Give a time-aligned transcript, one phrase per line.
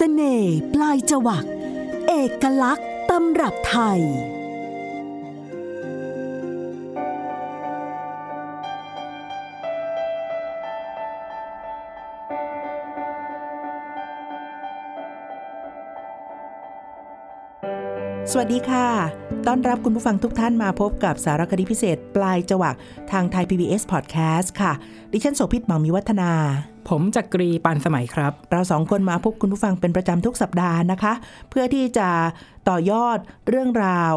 [0.00, 1.44] สน่ห์ปลายจวัก
[2.08, 4.02] เอกลักษณ์ตำรับไทย ส
[18.38, 18.88] วัสดีค่ะ
[19.46, 22.76] ต้อนรับคุณผู้ฟังทุกท่านมาพบกับสารคดีพิเศษ ปลายจวัก
[23.12, 24.72] ทางไทย PBS Podcast ค่ะ
[25.12, 26.32] ดิฉันโสภิตมองมีวัฒนา
[26.88, 31.12] ผมจักรีปันสมัยครับ เราสองคนมาพบคุณผู้ฟังเป็นประจำทุกสัปดาห์นะคะ
[31.50, 32.08] เพื่อที่จะ
[32.68, 34.14] ต่อยอดเรื่องราว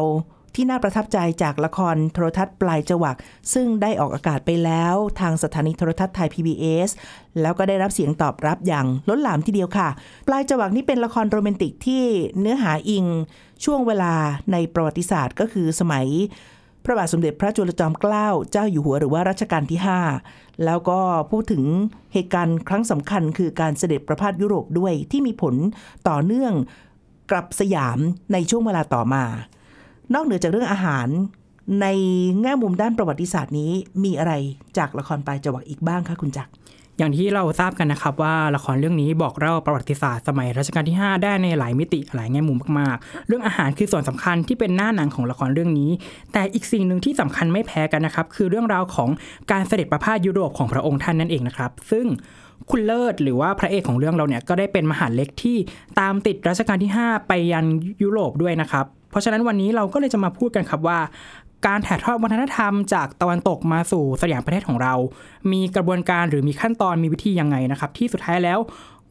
[0.54, 3.16] ที่น่าประทับใจจากละครโทรทัศน์ปลายจวัก
[3.54, 6.90] ซึ่งได้ออกอากาศไปแล้วทางสถานีโทรทัศน์ไทย PBS
[7.40, 9.88] แล้วก็ได้รับเสียงตอบรับอย่างล้นหลามทีเดียวค่ะ
[10.28, 12.04] ปลายจวักนี่เป็นละครโรแมนติกที่
[12.40, 13.06] เนื้อหาอิง
[13.64, 14.14] ช่วงเวลา
[14.52, 16.06] ในประวัติศาสตร์ก็คือสมัย
[16.84, 19.80] พระบาทสมเด็จพระจุลจอมเกล้าเจ้าอยู่หัวหรือว่ารัชกาลที่
[20.20, 21.62] 5 แล้วก็พูดถึง
[22.12, 25.54] เหตุการณ์ครั้งสำคัญคือการเสด็จประพาสยุโรปด้วยที่มีผล
[26.08, 26.52] ต่อเนื่อง
[27.30, 27.98] กลับสยาม
[28.32, 29.24] ในช่วงเวลาต่อมา
[30.14, 31.08] นอกเหนือจากเรื่องอาหาร
[31.80, 31.86] ใน
[32.42, 33.72] แง่มุมด้านประวัติศาสตร์นี้
[34.04, 34.32] มีอะไร
[34.78, 36.50] จากละครปลายจวักอีกบ้างคะคุณจักร
[36.98, 45.90] อย่างที่เราทราบกันนะครับว่าละครเรื่องนี้บอกเล่าประวัติศาสตร์สมัยรัชกาลที่ 5 ได้ในหลายมิติหลายแง่มุมมากๆ เรื่องอาหารคือส่วนสำคัญที่เป็นหน้าหนังของละครเรื่องนี้
[46.32, 49.08] แต่อีกสิ่งหนึ่งที่สำคัญไม่แพ้กันนะครับคือเรื่องราวของ
[49.50, 52.06] การเสด็จประพาสยุโรปของพระองค์ท่านนั่นเองนะครับ ซึ่ง
[52.70, 55.56] คุณเลิศหรือว่าพระเอกของเรื่องเราเนี่ยก็ได้เป็นมหาเล็กที่
[56.00, 57.66] ตามติดรัชกาลที่ 5 ไปยัน
[58.02, 60.98] ยุโรปด้วยนะครับ เพราะฉะนั้นวันนี้เราก็เลยจะมาพูดกันครับว่า
[61.66, 64.94] การถ่ายทอดวัฒนธรรมจากตะวันตกมาสู่สยามประเทศของเรา
[65.52, 68.58] มีกระบวนการหรือมีขั้นตอนมีวิธียังไงนะครับ ที่สุดท้ายแล้ว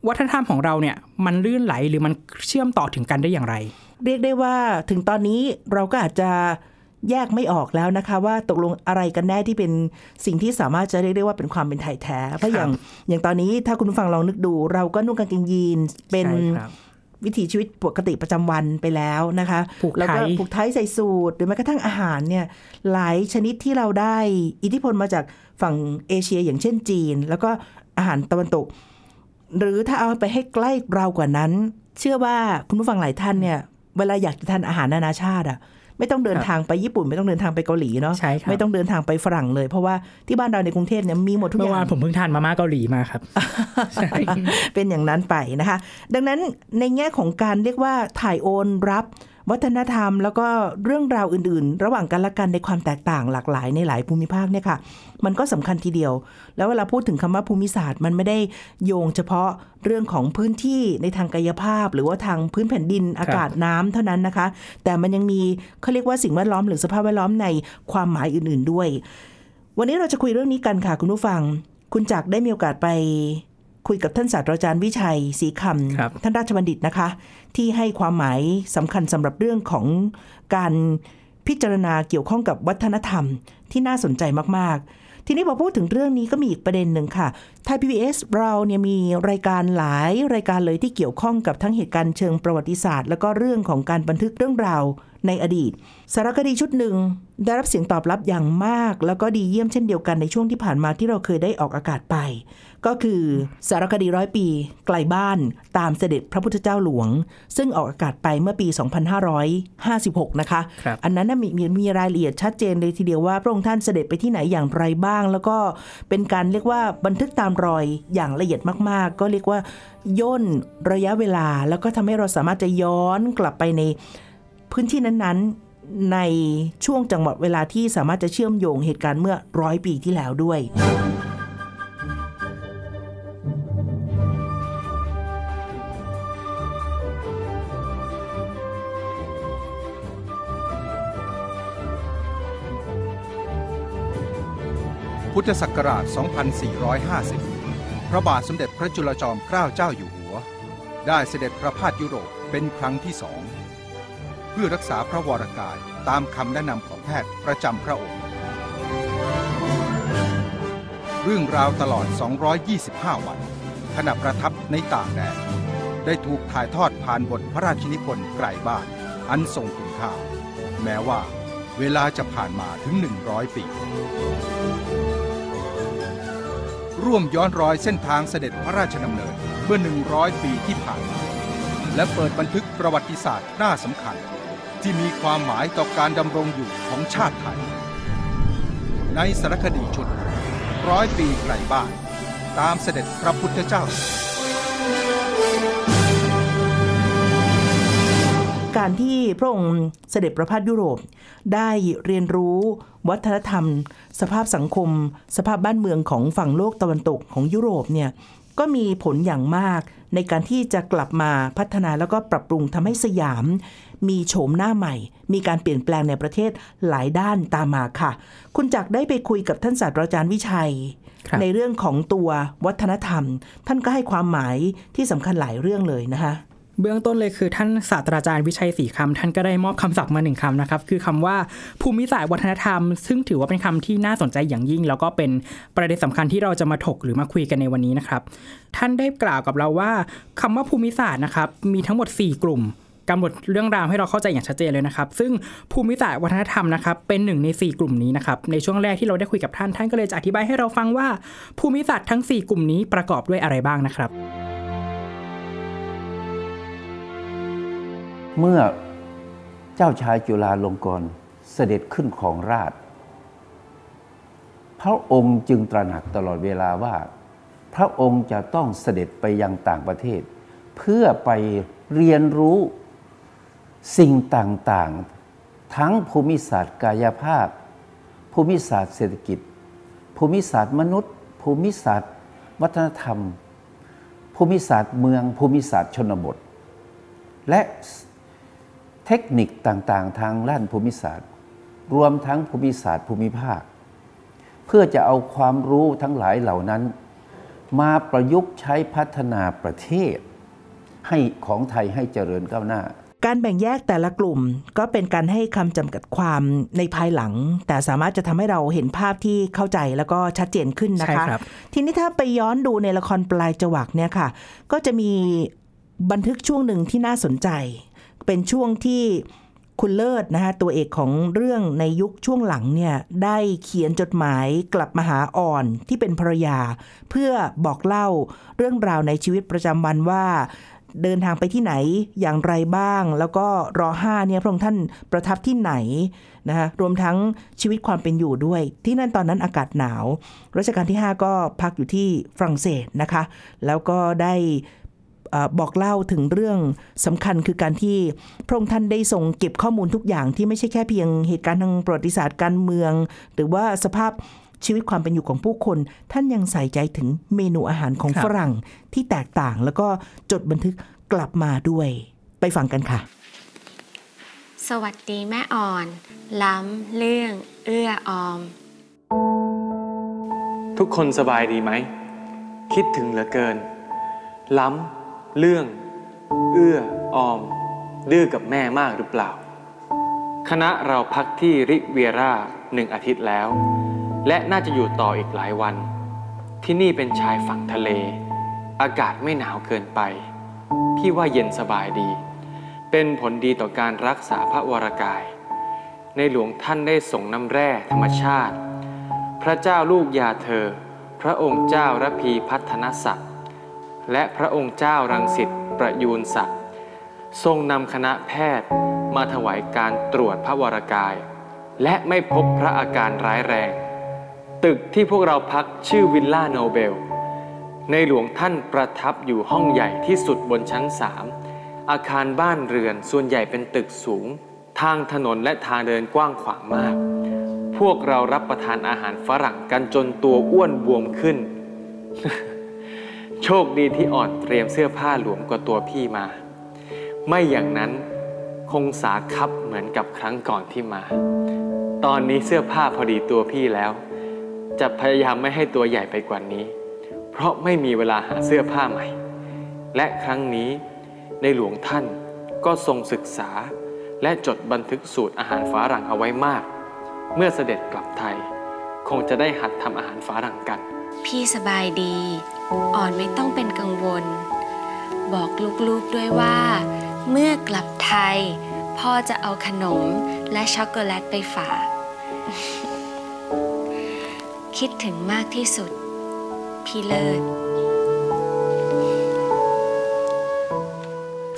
[0.07, 2.13] วัฒนธรรมของเราเนี่ยมันลื่นไหลหรือมัน
[2.47, 3.55] เชื่อมต่อถึงกันได้อย่างไร
[4.05, 4.55] เรียกได้ว่า
[4.89, 5.41] ถึงตอนนี้
[5.73, 6.29] เราก็อาจจะ
[7.09, 9.71] แยกไม่ออกแล้วนะคะ ว่าตกลงอะไรกันแน่ที่เป็น
[10.25, 12.69] สิ่งที่สามารถจะเรียกได้ว่าเป็นความเป็นไทยแท้เพราะอย่าง
[13.07, 15.79] อย่างตอนนี้ถ้าคุณผู้ฟังลองนึกดู เราก็นุ่งกางเกงยีน
[16.11, 16.71] เป็นใช่ครับ
[17.25, 22.45] วิถีชีวิตปกติประจำวันไปแล้วนะคะผูกไทยแล้วก็ผูกไทยใส่สูตรหรือแม้กระทั่งอาหารเนี่ย
[22.91, 24.17] หลายชนิดที่เราได้
[24.63, 25.23] อิทธิพลมาจาก
[25.61, 25.75] ฝั่ง
[26.09, 27.49] เอเชียอย่างเช่นจีน แล้วก็
[27.97, 28.65] อาหารตะวันตก
[29.57, 31.51] หรือถ้าเอาไปให้ใกล้เรากว่านั้น
[31.99, 32.37] เชื่อว่า
[32.67, 33.59] คุณผู้ฟังหลายท่านเนี่ย
[33.97, 35.57] เวลาอยากจะทานอาหารนานาชาติอะ
[35.99, 39.95] ไม่ต้องเดินทางไปญี่ปุ่น ไม่ต้องเดินทางไปเกาหลีเนาะใช่ครับไม่ต้องเดินทางไปฝรั่งเลย เพราะว่า
[40.27, 43.21] ที่บ้านเราในกรุงเทพเนี่ยมีหมดทุกอเมื่อย่างวานผมเพิ่งทานมาม่าเกาหลีมาครับ
[43.95, 44.09] ใช่
[44.73, 45.77] เป็นอย่างนั้นไปนะคะ
[46.13, 46.39] ดังนั้น
[46.79, 49.05] ในแง่ของการเรียกว่าถ่ายโอนรับ
[49.51, 50.47] วัฒนธรรม แล้วก็
[50.85, 54.77] เรื่องราวอื่น ๆ ระหว่างกันและกันในความแตกต่างหลากหลายในหลายภูมิภาคเนี่ยค่ะ
[55.25, 56.13] มันก็สำคัญทีเดียว
[56.57, 58.37] แล้วเวลาพูดถึงคำว่าภูมิศาสตร์ มันไม่ได้
[58.85, 59.49] โยงเฉพาะ
[59.85, 64.47] เรื่องของพื้นที่ในทางกายภาพ หรือว่าทางพื้นแผ่นดินอากาศน้ำเท่านั้นนะคะ
[64.83, 65.41] แต่มันยังมี
[65.81, 67.47] เขาเรียกว่าสิ่งแวดล้อมหรือสภาพแวดล้อมใน
[67.91, 68.87] ความหมายอื่น ๆด้วย
[69.77, 71.41] วันนี้เราจะคุยเรื่องนี้กันค่ะคุณผู้ฟัง
[71.93, 72.87] คุณจักได้มีโอกาสไป
[73.87, 75.63] คุยกับท่านศาสตราจารย์วิชัยศรีค
[75.97, 77.07] ครับำท่านราชบัณฑิตนะคะ
[77.55, 78.41] ที่ให้ความหมาย
[78.75, 79.85] สำคัญสำหรับเรื่องของ
[80.55, 80.73] การ
[81.47, 83.25] พิจารณาเกี่ยวข้องกับวัฒนธรรม
[83.71, 84.23] ที่น่าสนใจ
[84.57, 87.27] มาก ๆ ทีนี้พอพูดถึงเรื่องนี้ก็มีอีกประเด็นหนึ่งค่ะ
[87.65, 88.97] ไทย PBS เราเนี่ยมี
[89.29, 94.83] รายการหลายรายการเลยที่เกี่ยวข้องกับทั้งเหตุการณ์เชิงประวัติศาสตร์ แล้วก็เรื่องของการบันทึกเรื่องราว
[95.27, 95.71] ในอดีต
[96.13, 96.95] สารคดีชุดหนึ่ง
[97.45, 102.15] ได้รับเสียงตอบรับอย่างมาก แล้วก็ดีเยี่ยมเช่นเดียวกันในช่วงที่ผ่านมาที่เราเคยได้ออกอากาศไป
[102.85, 103.21] ก็คือ
[103.69, 104.45] สารคดีร้อยปี
[104.87, 105.37] ไกลบ้าน
[105.77, 107.07] ตามเสด็จพระพุทธเจ้าหลวง
[107.57, 108.67] ซึ่งออกอากาศไปเมื่อปี
[109.73, 115.57] 2556 นะคะครับอันนั้นน่ะมีมีมีรายละเอียดชัดเจนเลยทีเดียวว่าพระองค์ท่านเสด็จไปที่ไหนอย่างไรบ้าง แล้วก็
[116.09, 117.85] เป็นการเรียกว่าบันทึกตามรอย
[118.15, 119.59] อย่างละเอียดมาก ๆ ก็เรียกว่า
[120.19, 120.43] ย่น
[120.91, 123.81] ระยะเวลา แล้วก็ทำให้เราสามารถจะย้อนกลับไปใน
[124.71, 126.19] พื้นที่นั้นๆใน
[126.85, 130.59] ช่วงจังหวะเวลาที่สามารถจะเชื่อมโยงเหตุการณ์เมื่อร้อยปีที่แล้วด้วย
[145.37, 146.03] พุทธศักราช
[147.27, 150.35] 2450 พระบาทสมเด็จพระจุลจอมเกล้าเจ้าอยู่หัว
[151.07, 153.41] ได้เสด็จประพาสยุโรปเป็นครั้งที่สอง
[154.51, 155.77] เพื่อรักษาพระวรกาย
[156.09, 158.21] ตามคำแนะนำของแพทย์ประจำพระองค์
[161.23, 162.05] เรื่องราวตลอด
[162.65, 163.39] 225 วัน
[163.95, 165.37] ขณะประทับในต่างแดน
[166.05, 168.85] ได้ถูกถ่ายทอดผ่านบทพระราชนิพนธ์ไกลบ้าน
[169.29, 170.11] อันทรงคุณค่า
[170.83, 171.21] แม้ว่า
[171.79, 172.95] เวลาจะผ่านมาถึง
[173.25, 173.65] 100 ปี
[177.05, 179.33] ร่วมย้อนรอยเส้นทางเสด็จพระราชดำเนิน
[179.65, 179.79] เมื่อ
[180.11, 181.19] 100 ปีที่ผ่านมา
[181.95, 184.15] และเปิดบันทึกประวัติศาสตร์น่าสำคัญ
[184.81, 187.59] ที่มีความหมายต่อการดำรงอยู่ของชาติไทย
[189.15, 190.07] ในสารคดีชุด
[190.89, 191.91] ร้อยปีไกลบ้าน
[192.59, 193.83] ตามเสด็จพระพุทธเจ้า
[198.77, 199.77] การที่พระองค์
[200.11, 200.97] เสด็จประพาสยุโรป
[201.53, 201.69] ได้
[202.05, 202.59] เรียนรู้
[203.09, 203.65] วัฒนธรรม
[204.19, 204.89] สภาพสังคม
[205.37, 208.09] สภาพบ้านเมืองของฝั่งโลกตะวันตกของยุโรปเนี่ย
[208.59, 209.81] ก็มีผลอย่างมาก
[210.15, 213.45] ในการที่จะกลับมาพัฒนาแล้วก็ปรับปรุงทำให้สยาม
[214.07, 214.95] มีโฉมหน้าใหม่
[215.33, 216.51] มีการเปลี่ยนแปลงในประเทศ
[216.87, 218.11] หลายด้านตามมาค่ะ
[218.55, 220.73] คุณจักรได้ไปคุยกับท่านศาสตราจารย์วิชัย
[221.41, 222.29] ในเรื่องของตัว
[222.65, 223.23] วัฒนธรรม
[223.67, 224.57] ท่านก็ให้ความหมาย
[224.95, 226.33] ที่สำคัญหลายเรื่องเลยนะคะ
[226.81, 231.35] เบื้องต้นเลยคือท่านศาสตราจารย์วิชัยศรีคำท่านก็ได้มอบคำศัพท์มาหนึ่งคำนะครับ คือคำว่า
[231.81, 235.31] ภูมิศาสตร์วัฒนธรรม ซึ่งถือว่าเป็นคำที่น่าสนใจอย่างยิ่ง แล้วก็เป็น
[235.75, 238.21] ประเด็นสำคัญที่เราจะมาถกหรือมาคุยกันในวันนี้นะครับ
[238.77, 239.91] ท่านได้กล่าวกับเราว่า
[240.41, 242.61] คำว่าภูมิศาสตร์นะครับมีทั้งหมด 4 กลุ่ม
[243.09, 245.31] กำหนดเรื่องราวให้เราเข้าใจอย่างชัดเจนเลยนะครับ ซึ่ง
[245.71, 251.07] ภูมิศาสตร์วัฒนธรรมนะครับเป็นหนึ่งใน 4 กลุ่มนี้นะครับ ในช่วงแรกที่เราได้คุยกับท่านท่านก็เลยจะอธิบายให้เราฟังว่า
[251.59, 254.11] ภูมิศาสตร์ทั้ง 4 กลุ่มนี้ประกอบด้วยอะไรบ้างนะครับ
[258.39, 258.61] เมื่อ
[259.75, 261.09] เจ้าชายจุฬาลงกรณ์
[261.53, 262.73] เสด็จขึ้นของราช
[264.81, 266.95] พระองค์จึงตระหนักตลอดเวลาว่า
[267.75, 270.21] พระองค์จะต้องเสด็จไปยังต่างประเทศ
[270.77, 271.29] เพื่อไป
[271.95, 272.57] เรียนรู้
[273.97, 277.47] สิ่งต่างๆ ทั้งภูมิศาสตร์กายภาพ
[278.33, 279.39] ภูมิศาสตร์เศรษฐกิจ
[280.17, 282.13] ภูมิศาสตร์มนุษย์ ภูมิศาสตร์
[282.61, 283.19] วัฒนธรรม
[284.35, 286.37] ภูมิศาสตร์เมือง ภูมิศาสตร์ชนบท
[287.49, 287.61] และ
[289.07, 291.29] เทคนิคต่างๆ ทางด้านภูมิศาสตร์
[291.95, 293.61] รวมทั้งภูมิศาสตร์ภูมิภาค
[294.67, 296.81] เพื่อจะเอาความรู้ทั้งหลายเหล่านั้น
[297.79, 300.17] มาประยุกต์ใช้พัฒนาประเทศ
[301.07, 302.81] ให้ของไทยให้เจริญก้าวหน้า
[303.25, 304.39] การแบ่งแยกแต่ละกลุ่ม
[304.77, 306.41] ก็เป็นการให้คำจำกัดความ
[306.77, 307.33] ในภายหลัง
[307.67, 311.41] แต่สามารถจะทำให้เราเห็นภาพที่เข้าใจแล้วก็ชัดเจนขึ้นนะคะใช่ครับ
[311.73, 314.27] ทีนี้ถ้าไปย้อนดูในละครปลายจวักเนี่ยค่ะ
[314.71, 315.11] ก็จะมี
[316.11, 317.49] บันทึกช่วงหนึ่งที่น่าสนใจ
[318.25, 319.03] เป็นช่วงที่
[319.81, 326.59] คุณเลิศนะคะตัวเอกของเรื่องในยุคช่วงหลังเนี่ยได้เขียนจดหมายกลับมาหาอ่อนที่เป็นภรรยา
[327.09, 327.31] เพื่อ
[327.65, 328.07] บอกเล่า
[328.57, 330.25] เรื่องราวในชีวิตประจำวันว่า
[331.03, 331.73] เดินทางไปที่ไหน
[332.21, 333.47] อย่างไรบ้าง แล้วก็
[333.79, 334.77] รอห้าเนี่ยพระองค์ท่าน
[335.11, 335.73] ประทับที่ไหน
[336.49, 337.17] นะคะรวมทั้ง
[337.61, 340.05] ชีวิตความเป็นอยู่ด้วย ที่นั่นตอนนั้นอากาศหนาว
[340.57, 343.23] รัชกาลที่ 5 ก็พักอยู่ที่ฝรั่งเศสนะคะ
[343.65, 344.33] แล้วก็ได้
[345.59, 346.57] บอกเล่าถึงเรื่อง
[347.05, 347.97] สำคัญคือการที่
[348.47, 352.93] พระองค์ท่านได้ทรงเก็บข้อมูลทุกอย่างที่ไม่ใช่แค่เพียงเหตุการณ์ทางประวัติศาสตร์การเมือง
[353.33, 354.11] หรือว่าสภาพ
[354.65, 355.77] ชีวิตความเป็นอยู่ของผู้คน
[356.11, 358.51] ท่านยังใส่ใจถึงเมนูอาหารของครับฝรั่ง
[358.93, 359.87] ที่แตกต่าง แล้วก็
[360.31, 360.75] จดบันทึก
[361.13, 361.87] กลับมาด้วย
[362.39, 362.99] ไปฟังกันค่ะ
[364.67, 365.85] สวัสดีแม่อ่อน
[366.43, 367.33] ล้ำเรื่อง
[367.65, 368.39] เอื้อออม
[370.77, 371.71] ทุกคนสบายดีไหม
[372.73, 373.55] คิดถึงเหลือเกิน
[374.59, 375.02] ล้ำ
[375.39, 375.65] เรื่อง
[376.53, 376.79] เอื้อ
[377.15, 377.39] ออม
[378.11, 379.29] ดื้อกับแม่มากหรือเปล่า
[380.49, 382.33] คณะเราพักที่ริเวียร่า
[382.73, 383.47] หนึ่งอาทิตย์แล้ว
[384.27, 385.75] และน่าจะอยู่ต่ออีกหลายวัน
[386.63, 387.89] ที่นี่เป็นชายฝั่งทะเล
[388.81, 390.01] อากาศไม่หนาวเกินไป
[390.97, 392.09] พี่ว่าเย็นสบายดี
[392.91, 395.23] เป็นผลดีต่อการรักษาพระวรากาย
[396.17, 398.55] ในหลวงท่านได้ส่งน้ำแร่ธรรมชาติ
[399.41, 400.65] พระเจ้าลูกยาเธอ
[401.21, 403.29] พระองค์เจ้าระพีพัฒนศักดิ์
[404.11, 406.57] และพระองค์เจ้ารังสิตประยูนศักดิ์
[407.43, 408.67] ทรงนำคณะแพทย์
[409.15, 411.15] มาถวายการตรวจพระวรากาย
[411.83, 413.71] และไม่พบพระอาการร้ายแรง
[414.65, 416.93] ตึกที่พวกเราพักชื่อวิลล่าโนเบล
[417.91, 421.25] ในหลวงท่านประทับอยู่ห้องใหญ่ที่สุดบนชั้นสาม
[421.91, 424.25] อาคารบ้านเรือนส่วนใหญ่เป็นตึกสูง
[424.81, 426.95] ทางถนนและทางเดินกว้างขวางมาก
[427.77, 431.37] พวกเรารับประทานอาหารฝรั่งกันจนตัวอ้วนบวมขึ้น
[433.43, 436.25] โชคดีที่อ่อนเตรียมเสื้อผ้าหลวมกว่าตัวพี่มา
[437.27, 437.91] ไม่อย่างนั้น
[438.71, 441.03] คงสาคับเหมือนกับครั้งก่อนที่มา
[442.05, 443.91] ตอนนี้เสื้อผ้าพอดีตัวพี่แล้ว
[444.79, 446.63] จะพยายามไม่ให้ตัวใหญ่ไปกว่านี้
[447.31, 449.07] เพราะไม่มีเวลาหาเสื้อผ้าใหม่
[449.95, 450.69] และครั้งนี้
[451.41, 452.05] ในหลวงท่าน
[452.65, 453.49] ก็ทรงศึกษา
[454.23, 456.63] และจดบันทึกสูตรอาหารฝารั่งเอาไว้มาก
[457.35, 458.35] เมื่อเสด็จกลับไทย
[459.09, 460.79] คงจะได้หัดทำอาหารฝารั่งกัน
[461.25, 462.15] พี่สบายดี
[462.95, 464.23] อ่อนไม่ต้องเป็นกังวล
[465.33, 465.49] บอก
[465.87, 466.57] ลูกๆด้วยว่า
[467.29, 468.37] เมื่อกลับไทย
[468.97, 470.03] พ่อจะเอาขนม
[470.51, 471.83] และช็อกโกแลตไปฝาก
[474.77, 475.91] คิดถึงมากที่สุด
[476.85, 477.41] พี่เลิศ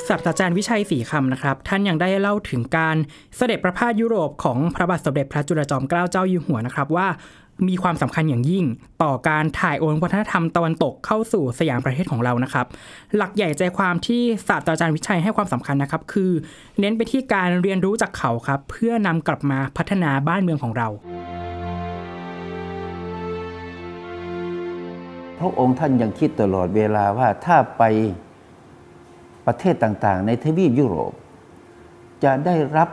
[0.08, 2.98] ศาสตราจารย์วิชัยศรีคำนะครับ ท่านยังได้เล่าถึงการ
[3.36, 7.08] เสด็จประพาสยุโรปของพระบาทสมเด็จพระจุลจอมเกล้าเจ้าอยู่หัวนะครับว่า
[7.68, 8.66] มีความสำคัญอย่างยิ่ง
[9.04, 12.66] ต่อการถ่ายโอนวัฒนธรรมตะวันตกเข้าสู่สยามประเทศของเรานะครับ
[13.16, 16.32] หลักใหญ่ใจความที่ศาสตราจารย์วิชัยให้ความสำคัญนะครับ คือ
[16.80, 20.88] เน้นไปที่การเรียนรู้จากเขาครับ เพื่อนำกลับมาพัฒนาบ้านเมืองของเรา
[25.38, 27.84] พระองค์ท่านยังคิดตลอดเวลาว่าถ้าไป
[29.46, 31.14] ประเทศต่างๆ ในทวีปยุโรป
[32.24, 32.90] จะได้รับ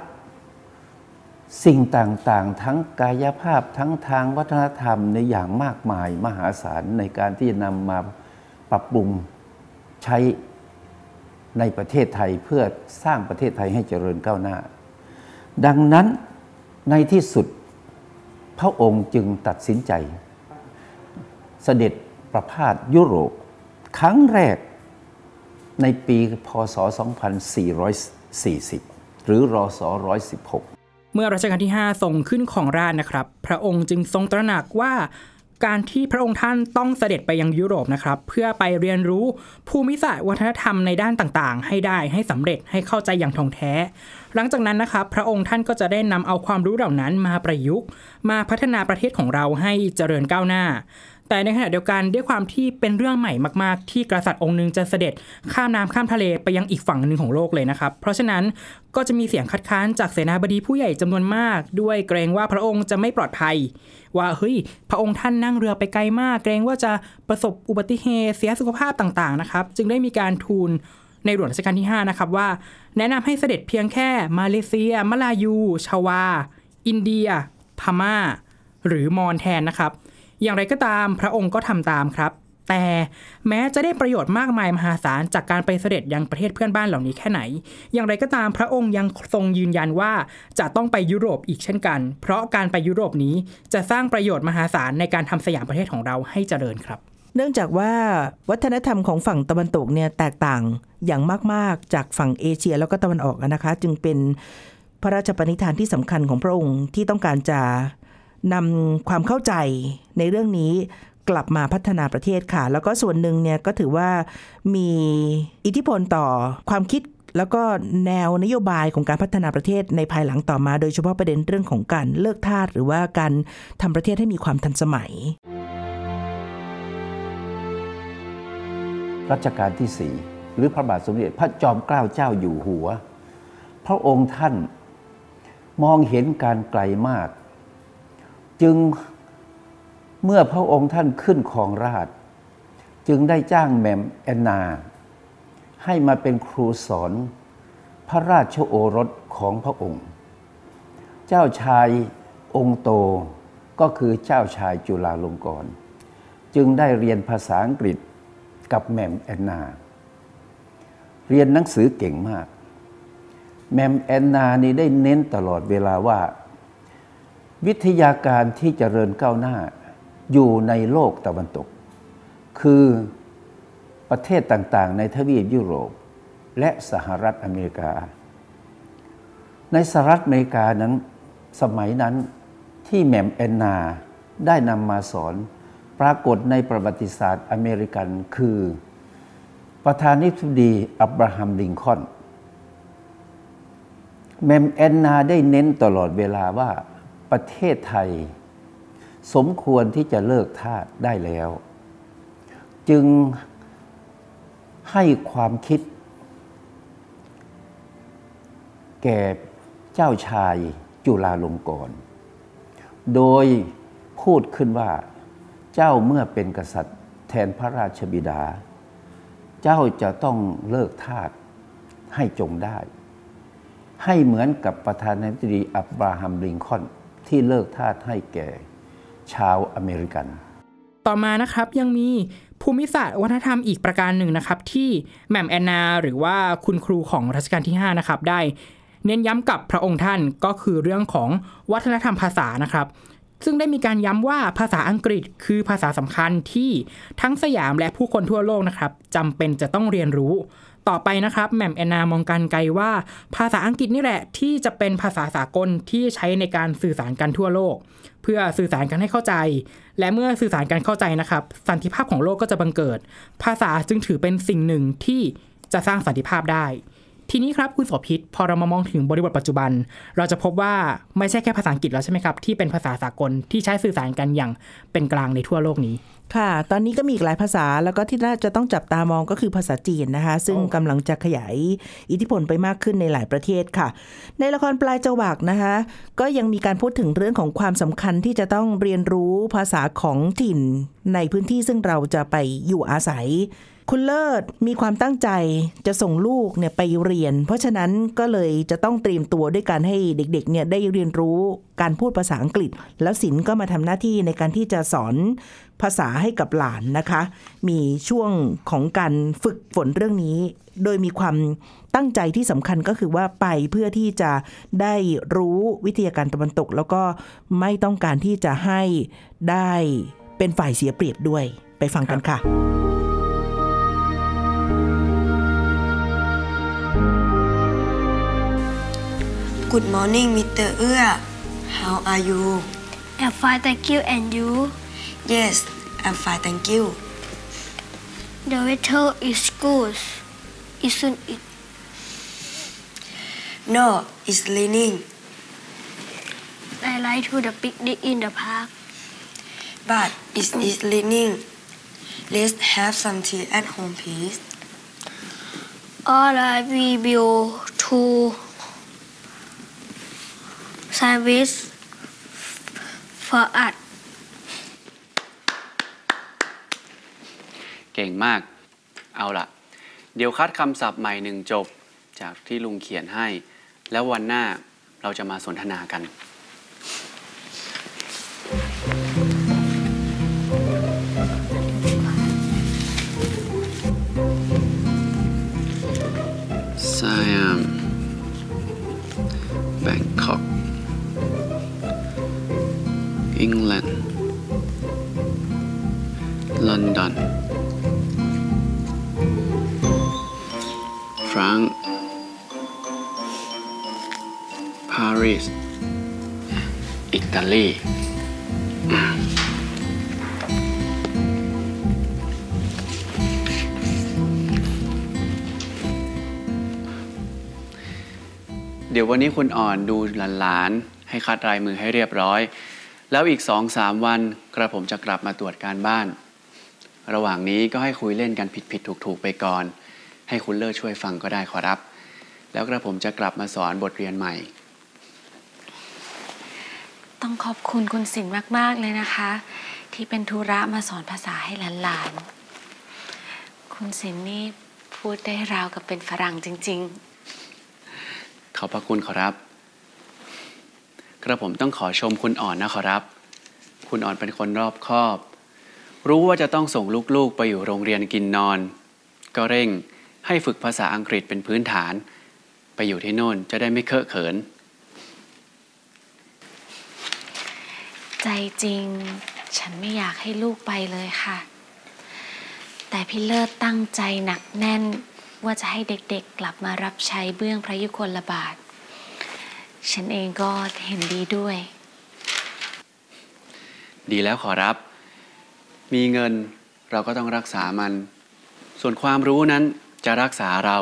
[1.64, 7.98] สิ่งต่างๆ ทั้งกายภาพทั้งทางวัฒนธรรมในอย่างมากมายมหาศาลในการที่จะนำมา
[8.70, 9.08] ปรับปรุง
[10.04, 10.18] ใช้
[11.58, 12.62] ในประเทศไทยเพื่อ
[13.04, 14.56] สร้างประเทศไทยให้เจริญก้าวหน้า
[15.66, 16.06] ดังนั้น
[16.90, 17.46] ในที่สุด
[18.58, 19.92] พระองค์จึงตัดสินใจ
[21.64, 21.92] เสด็จ
[22.32, 23.32] ประพาสยุโรป
[23.98, 24.56] ครั้งแรก
[25.82, 26.76] ในปีพศ
[28.40, 30.71] 2440 หรือรศ116
[31.14, 34.92] เมื่อรัชกาลที่ 5 ทรงขึ้นของราชนะครับ พระองค์จึงทรงตระหนักว่า
[35.64, 39.24] การที่พระองค์ท่านต้องเสด็จไปยังยุโรปนะครับ เพื่อไปเรียนรู้
[39.68, 43.72] ภูมิศาสตร์วัฒนธรรมในด้านต่างๆ ให้ได้ให้สำเร็จให้เข้าใจอย่างท่องแท้
[44.34, 47.86] หลังจากนั้นนะครับ พระองค์ท่านก็จะได้นำเอาความรู้เหล่านั้นมาประยุกต์
[48.30, 50.64] มาพัฒนาประเทศของเราให้เจริญก้าวหน้า
[51.32, 55.12] แต่ในขณะเดียวกันด้วยความที่เป็นเรื่องใหม่มาก ๆ ที่กษัตริย์องค์หนึ่งจะเสด็จ
[55.52, 58.42] ข้ามน้ำข้ามทะเลไปยังอีกฝั่งหนึ่งของโลกเลยนะครับ เพราะฉะนั้น
[58.96, 63.56] ก็จะมีเสียงคัดค้านจากเสนาบดีผู้ใหญ่จำนวนมาก ด้วยเกรงว่าพระองค์จะไม่ปลอดภัย
[64.16, 64.56] ว่าเฮ้ย
[64.90, 66.92] พระองค์ท่านนั่งเรือไปไกลมาก เกรงว่าจะ
[67.28, 70.70] ประสบอุบัติเหตุเสียสุขภาพต่างๆนะครับจึงได้มีการทูล
[71.24, 72.48] ในหลวงรัชกาลที่ 5 นะครับว่า
[72.98, 74.08] แนะนำให้เสด็จเพียงแค่
[74.38, 76.24] มาเลเซียมาลายู ชาวา
[76.86, 77.28] อินเดีย
[77.80, 78.16] พม่า
[78.86, 79.92] หรือมอญแทนนะครับ
[80.42, 82.32] อย่างไรก็ตามพระองค์ก็ทำตามครับ
[82.68, 82.84] แต่
[83.48, 87.40] แม้จะได้ประโยชน์มากมายมหาศาลจากการไปเสด็จยังประเทศเพื่อนบ้านเหล่านี้แค่ไหน
[87.92, 90.12] อย่างไรก็ตามพระองค์ยังทรงยืนยันว่า
[90.58, 93.34] จะต้องไปยุโรปอีกเช่นกัน เพราะการไปยุโรปนี้
[93.72, 96.98] จะสร้างประโยชน์มหาศาลในการทำสยามประเทศของเราให้เจริญครับ
[97.36, 97.92] เนื่องจากว่า
[98.50, 100.62] วัฒนธรรมของฝั่งตะวันตกเนี่ยแตกต่าง
[101.06, 101.22] อย่าง
[101.52, 104.18] มาก ๆ จากฝั่งเอเชียแล้วก็ตะวันออกนะคะ จึงเป็น
[105.02, 107.60] พระราชปณิธานที่สำคัญของพระองค์ที่ต้องการจะ
[108.52, 109.52] นำความเข้าใจ
[110.18, 110.72] ในเรื่องนี้
[111.30, 114.10] กลับมาพัฒนาประเทศค่ะ แล้วก็ส่วนหนึ่งเนี่ยก็ถือว่า
[114.74, 114.90] มี
[115.66, 116.26] อิทธิพลต่อ
[116.70, 117.02] ความคิด
[117.36, 117.62] แล้วก็
[118.06, 123.32] แนวนโยบายของการพัฒนาประเทศในภายหลังต่อมา โดยเฉพาะประเด็นเรื่องของการเลิกทาสหรือว่าการ
[123.82, 125.10] ทำประเทศให้มีความทันสมัย
[129.30, 130.14] รัชกาลที่สี่
[130.56, 132.86] หรือพระบาทสมเด็จพระจอมเกล้าเจ้าอยู่หัว
[133.86, 134.54] พระองค์ท่าน
[135.82, 137.28] มองเห็นการไกลมาก
[138.62, 138.76] จึง
[140.24, 142.08] เมื่อพระองค์ท่านขึ้นครองราช
[143.08, 144.60] จึงได้จ้างแมมแอนนา
[145.84, 147.12] ให้มาเป็นครูสอน
[148.08, 150.04] พระราชโอรสของพระองค์
[151.28, 151.88] เจ้าชาย
[152.56, 152.90] องค์โต
[153.80, 155.70] ก็คือเจ้าชายจุฬาลงกรณ์
[156.54, 157.96] จึงได้เรียนภาษาอังกฤษ
[158.72, 159.60] กับแมมแอนนา
[161.28, 162.46] เรียนหนังสือเก่งมาก
[163.74, 166.18] แมมแอนนานี่ได้เน้นตลอดเวลาว่า
[167.66, 169.56] วิทยาการที่เจริญก้าวหน้า
[170.32, 171.66] อยู่ในโลกตะวันตก
[172.60, 172.84] คือ
[174.10, 175.90] ประเทศต่างๆ ในทวีปยุโรป
[176.58, 177.92] และสหรัฐอเมริกา
[179.72, 180.92] ในสหรัฐอเมริกานั้น
[181.62, 182.14] สมัยนั้น
[182.88, 183.76] ที่แหม่มแอนนา
[184.46, 185.34] ได้นำมาสอน
[186.00, 188.58] ปรากฏในประวัติศาสตร์อเมริกันคือ
[189.84, 192.00] ประธานาธิบดีอับราฮัมลินคอล์น
[194.44, 196.70] แหม่มแอนนาได้เน้นตลอดเวลาว่า
[197.32, 198.10] ประเทศไทย
[199.34, 201.48] สมควรที่จะเลิกทาสได้แล้ว
[202.90, 203.04] จึง
[204.92, 205.80] ให้ความคิด
[209.02, 209.20] แก่
[209.94, 210.56] เจ้าชาย
[211.06, 211.96] จุฬาลงกรณ์
[213.14, 213.46] โดย
[214.22, 214.90] พูดขึ้นว่า
[215.74, 216.96] เจ้าเมื่อเป็นกษัตริย์
[217.28, 218.42] แทนพระราชบิดา
[219.62, 220.38] เจ้าจะต้อง
[220.70, 221.30] เลิกทาส
[222.14, 222.78] ให้จงได้
[224.04, 226.82] ให้เหมือนกับประธานาธิบดีอับราฮัมลิงคอน
[227.32, 228.48] ที่เลิกทาสให้แก่
[229.34, 230.26] ชาวอเมริกัน
[231.06, 232.08] ต่อมานะครับยังมี
[232.62, 234.90] ภูมิศาสตร์วัฒนธรรมอีกประการหนึ่งนะครับ ที่
[235.28, 236.36] แหม่มแอนนาหรือว่า
[236.66, 238.40] คุณครูของรัชกาลที่ 5 นะครับ ได้
[239.06, 241.28] เน้นย้ำกับพระองค์ท่านก็คือเรื่องของ
[241.72, 242.86] วัฒนธรรมภาษานะครับ
[243.44, 246.70] ซึ่งได้มีการย้ำว่าภาษาอังกฤษคือภาษาสำคัญที่
[247.20, 250.34] ทั้งสยามและผู้คนทั่วโลกนะครับจำเป็นจะต้องเรียนรู้
[250.88, 252.90] ต่อไปนะครับแหม่มแอนนามองการไกลว่า
[253.36, 257.76] ภาษาอังกฤษนี่แหละ ที่จะเป็นภาษาสากลที่ใช้ในการสื่อสารกันทั่วโลก
[258.22, 259.34] เพื่อสื่อสารกันให้เข้าใจ
[259.98, 262.98] และเมื่อสื่อสารกันเข้าใจนะครับ สันติภาพของโลกก็จะบังเกิด
[263.42, 265.22] ภาษาจึงถือเป็นสิ่งหนึ่งที่
[265.72, 266.66] จะสร้างสันติภาพได้
[267.30, 269.70] ทีนี้ครับคุณโสภิตพอเรามามองถึงบริบทปัจจุบัน
[270.16, 270.74] เราจะพบว่า
[271.18, 274.50] ไม่ใช่แค่ภาษาอังกฤษแล้วใช่ไหมครับที่เป็นภาษาสากลที่ใช้สื่อสารกันอย่าง
[274.92, 275.94] เป็นกลางในทั่วโลกนี้
[276.36, 281.54] ค่ะ ตอนนี้ก็มีอีกหลายภาษาแล้วก็ที่น่าจะต้องจับตามองก็คือภาษาจีนนะคะ ซึ่งกำลังจะขยาย
[282.10, 283.88] อิทธิพลไปมากขึ้นในหลายประเทศค่ะ
[284.38, 285.74] ในละครปลายจวักนะคะ
[286.20, 290.60] ก็ยังมีการพูดถึงเรื่องของความสำคัญที่จะต้องเรียนรู้ภาษาของถิ่น
[291.14, 292.36] ในพื้นที่ซึ่งเราจะไป
[292.66, 293.26] อยู่อาศัย
[293.94, 295.28] คุณเลิศมีความตั้งใจ
[295.86, 301.38] จะส่งลูกเนี่ยไปเรียน เพราะฉะนั้นก็เลยจะต้องเตรียมตัวด้วยการให้เด็กๆเนี่ยได้เรียนรู้
[301.80, 302.70] การพูดภาษาอังกฤษ
[303.02, 305.14] แล้วศิลป์ก็มาทำหน้าที่ในการที่จะสอน
[305.82, 307.22] ภาษาให้กับหลานนะคะ
[307.68, 308.30] มีช่วง
[308.70, 310.38] ของการฝึกฝนเรื่องนี้
[310.84, 311.36] โดยมีความ
[311.94, 314.32] ตั้งใจที่สำคัญก็คือว่าไปเพื่อที่จะ
[314.82, 314.94] ได้
[315.36, 317.02] รู้วิทยาการตะวันตก แล้วก็
[317.60, 318.82] ไม่ต้องการที่จะให้
[319.50, 319.72] ได้
[320.38, 321.44] เป็นฝ่ายเสียเปรียบด้วย
[321.78, 322.38] ไปฟังกันค่ะ
[329.72, 330.68] Good morning, Mr.
[330.84, 331.16] Ua.
[331.80, 332.60] How are you?
[333.16, 334.04] I'm fine, thank you.
[334.04, 334.68] And you?
[335.24, 335.64] Yes,
[336.04, 336.92] I'm fine, thank you.
[338.44, 339.96] The weather is good,
[340.84, 341.40] isn't it?
[343.64, 345.08] No, it's raining.
[346.84, 348.68] I like to the picnic in the park.
[349.88, 351.40] But it is raining.
[352.28, 354.36] Let's have some tea at home, please.
[356.04, 358.36] All right, we will too.
[361.00, 361.54] Service
[363.28, 363.74] for us.
[367.94, 368.40] เก่งมาก
[369.16, 369.46] เอาล่ะ
[370.16, 371.66] เดี๋ยวคัดคำศัพท์ใหม่หนึ่งจบ
[372.20, 373.26] จากที่ลุงเขียนให้
[373.92, 374.44] แล้ววันหน้า
[375.02, 376.02] เราจะมาสนทนากัน
[386.94, 387.60] Siam
[389.84, 390.51] Bangkok
[393.46, 393.88] England
[396.68, 397.12] London
[401.30, 401.68] France
[404.92, 405.44] Paris
[407.14, 407.66] อิตาลี
[418.92, 419.96] เดี๋ยววันนี้คุณอ่อนดู
[420.38, 422.40] หลานๆให้คัดลายมือให้เรียบร้อย
[423.12, 424.20] แล้วอีกสองสามวัน
[424.54, 426.06] กระผมจะกลับมาตรวจการบ้าน
[427.14, 429.64] ระหว่างนี้ก็ให้คุยเล่นกันผิดๆถูกๆไปก่อน
[430.28, 431.78] ให้คุณเลิศช่วยฟังก็ได้ขอรับ
[432.52, 434.34] แล้วกระผมจะกลับมาสอนบทเรียนใหม่
[437.22, 438.26] ต้องขอบคุณคุณสิน
[438.58, 439.30] มาก ๆ เลยนะคะ
[439.94, 444.44] ที่เป็นธุระมาสอนภาษาให้หลานๆ คุณสินนี่
[444.96, 446.80] พูดได้ราวกับเป็นฝรั่งจริง
[448.56, 449.51] ขอบพระคุณขอรับ
[451.24, 453.02] กระผมต้องขอชมคุณอ่อนนะขอรับ
[453.88, 455.18] คุณอ่อนเป็นคนรอบคอบ
[456.08, 458.58] รู้ว่าจะต้องส่งลูกๆไปอยู่โรงเรียนกินนอน
[459.36, 459.68] ก็เร่ง
[460.26, 461.92] ให้ฝึกภาษาอังกฤษเป็นพื้นฐาน
[462.74, 464.34] ไปอยู่ที่โน่นจะได้ไม่เคอะเขิน
[468.22, 468.28] ใจ
[468.62, 468.86] จริง
[469.58, 471.38] ฉันไม่อยากให้ลูกไปเลยค่ะ
[472.90, 474.82] แต่พี่เลิศตั้งใจหนักแน่น
[475.44, 478.54] ว่าจะให้เด็กๆกลับมารับใช้เบื้องพระยุคลบาท
[479.90, 480.50] ฉันเองก็
[480.86, 481.56] เห็นดีด้วย
[484.12, 484.76] ดีแล้วขอรับ
[485.94, 486.32] มีเงิน
[486.90, 487.92] เราก็ต้องรักษามัน
[488.80, 489.62] ส่วนความรู้นั้น
[490.06, 490.76] จะรักษาเรา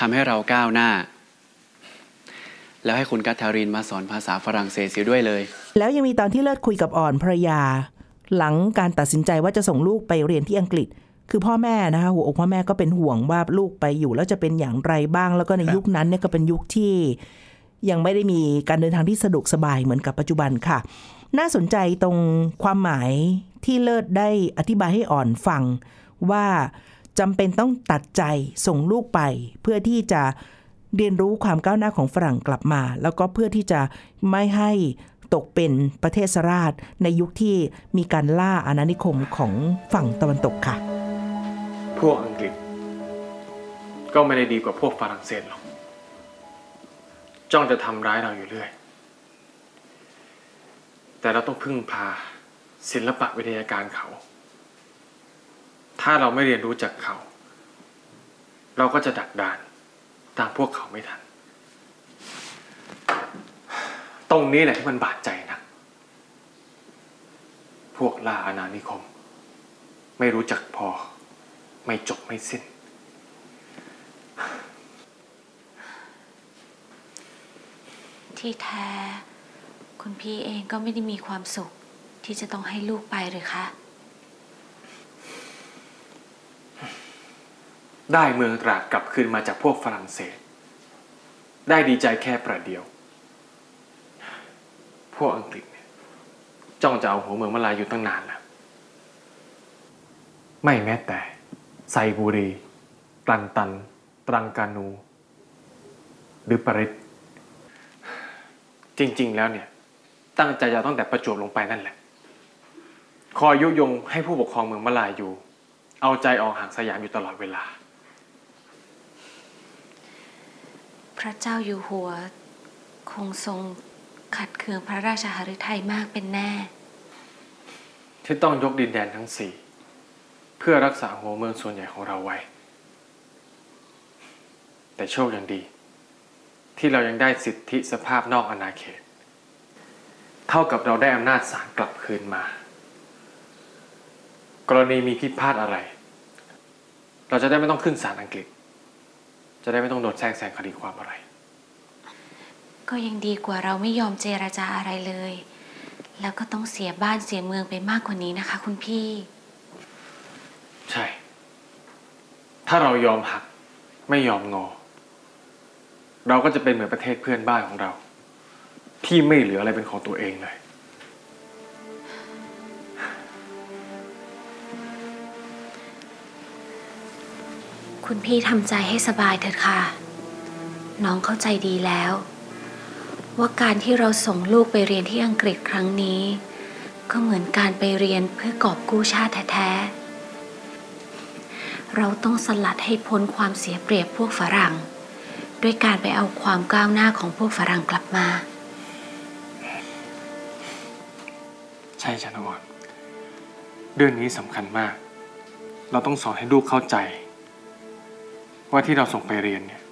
[0.00, 0.90] ทำให้เราก้าวหน้า
[2.84, 5.42] แล้วให้คุณกัตทารินมาสอนภาษาฝรั่งเศสเสียด้วยเลย
[5.78, 7.60] แล้วยังมีตอนที่เลิศคุยกับอ่อนภรรยา
[8.36, 10.88] หลังการตัดสินใจว่าจะส่งลูกไปเรียนที่อังกฤษ
[11.30, 16.92] คือพ่อแม่นะคะหัวอกพ่อแม่ก็เป็นห่วงว่าลูกไปอยู่แล้วจะเป็นอย่างไรบ้าง แล้วก็ในยุคนั้นเนี่ยก็เป็นยุคที่
[17.90, 20.78] ยังไม่ได้มีการเดินทางที่สะดวกสบายเหมือนกับปัจจุบันค่ะ
[21.38, 22.16] น่าสนใจตรง
[22.62, 23.10] ความหมาย
[23.64, 25.62] ที่เลิศได้อธิบายให้อ่อนฟัง
[26.30, 26.46] ว่า
[27.18, 28.22] จำเป็นต้องตัดใจ
[28.66, 29.20] ส่งลูกไป
[29.62, 30.22] เพื่อที่จะ
[30.96, 33.80] เรียนรู้ความก้าวหน้าของฝรั่งกลับมา แล้วก็เพื่อที่จะ
[34.30, 34.70] ไม่ให้
[35.34, 37.56] ตกเป็นประเทศสราช ในยุคที่
[37.96, 39.52] มีการล่าอาณานิคมของ
[39.92, 40.76] ฝั่งตะวันตกค่ะ
[42.00, 42.52] พวกอังกฤษ
[44.14, 45.57] ก็ไม่ได้ดีกว่าพวกฝรั่งเศสหรอก
[47.52, 48.68] จ้องจะทำร้ายเราอยู่เรื่อย
[51.20, 52.06] แต่เราต้องพึ่งพา
[52.92, 54.08] ศิลปะวิทยาการเขา
[56.00, 57.16] ถ้าเราไม่เรียนรู้จากเขา
[58.78, 59.58] เราก็จะดักดาน
[60.38, 61.20] ตามพวกเขาไม่ทัน
[64.30, 65.58] ตรงนี้แหละที่มันบาดใจนะ
[67.98, 69.02] พวกล่าอาณานิคม
[70.18, 70.88] ไม่รู้จักพอ
[71.86, 72.62] ไม่จบไม่สิ้น
[78.40, 78.88] ที่แท้
[80.02, 81.70] คุณพี่เองก็ไม่ได้มีความสุข
[82.24, 83.64] ที่จะต้องให้ลูกไปหรือคะ
[88.14, 90.36] ได้เมืองตราดกลับคืนมาจากพวกฝรั่งเศส
[91.68, 92.82] ได้ดีใจแค่ประเดียว
[95.16, 95.86] พวกอังกฤษเนี่ย
[96.82, 98.40] จ้องจะเอาหัวเมืองมาลายอยู่ตั้งนานแล้ว
[100.64, 101.18] ไม่แม้แต่
[101.92, 102.48] ไซบุรี
[103.28, 103.70] ตันตัน
[104.28, 104.86] ตรังกานู
[106.46, 106.92] หรือปริต
[108.98, 109.66] จริง ๆ แล้วเนี่ย
[110.38, 111.96] ตั้งใจจะตั้งแต่ประจวบลงไปนั่นแหละ
[113.38, 115.32] คอยยุยงให้ผู้ปกครองเมืองมะลายอยู่
[116.02, 117.64] เอาใจออกห่างสยามอยู่ตลอดเวลา
[121.18, 122.10] พระเจ้าอยู่หัว
[123.10, 123.60] คงทรง
[124.36, 126.50] ขัดเคืองพระราชหฤทัยมากเป็นแน่
[128.24, 129.52] ที่ต้องยกดินแดนทั้งสี่
[130.58, 132.36] เพื่อรักษาหัวเมืองส่วนใหญ่ของเราไว้
[134.96, 135.60] แต่โชคยังดี
[136.78, 139.00] ที่เรายังได้สิทธิสภาพนอกอาณาเขต
[140.48, 142.42] เท่ากับเราได้อำนาจศาลกลับคืนมา
[144.68, 145.76] กรณีมีพิพาทอะไร
[147.30, 148.46] เราจะได้ไม่ต้องขึ้นศาลอังกฤษ
[149.64, 151.12] จะได้ไม่ต้องโดนแทรกแซงคดีความอะไร
[152.88, 155.32] ก็ยังดีกว่าเราไม่ยอมเจราจาอะไรเลย
[156.20, 159.08] แล้วก็ต้องเสียบ้านเสียเมืองไปมากกว่านี้นะคะ คุณพี่
[160.90, 161.04] ใช่
[162.68, 163.42] ถ้าเรายอมหัก
[164.10, 164.66] ไม่ยอมงอ
[166.28, 167.90] เราก็จะเป็นเหมือนประเทศเพื่อนบ้านของเรา
[169.06, 170.56] ที่ไม่เหลืออะไรเป็นของตัวเองเลย
[178.06, 179.80] คุณพี่ทำใจให้สบายเถิดค่ะ
[181.04, 182.12] น้องเข้าใจดีแล้ว
[183.38, 186.22] ว่าการที่เราส่งลูกไปเรียนที่อังกฤษครั้งนี้
[187.10, 194.74] ก็เหมือนการไปเรียนเพื่อกอบกู้ชาติแท้ๆเราต้องสลัดให้พ้นความเสียเปรียบพวกฝรั่ง
[195.62, 198.26] ด้วยการไปเอาความก้าวหน้าของพวกฝรั่งกลับมา
[202.00, 202.58] ใช่ชนวน
[203.96, 204.94] เรื่องนี้สำคัญมาก
[205.92, 206.96] เราต้องสอนให้ลูกเข้าใจ
[208.70, 209.82] ว่าที่เราส่งไปเรียนเนี่ย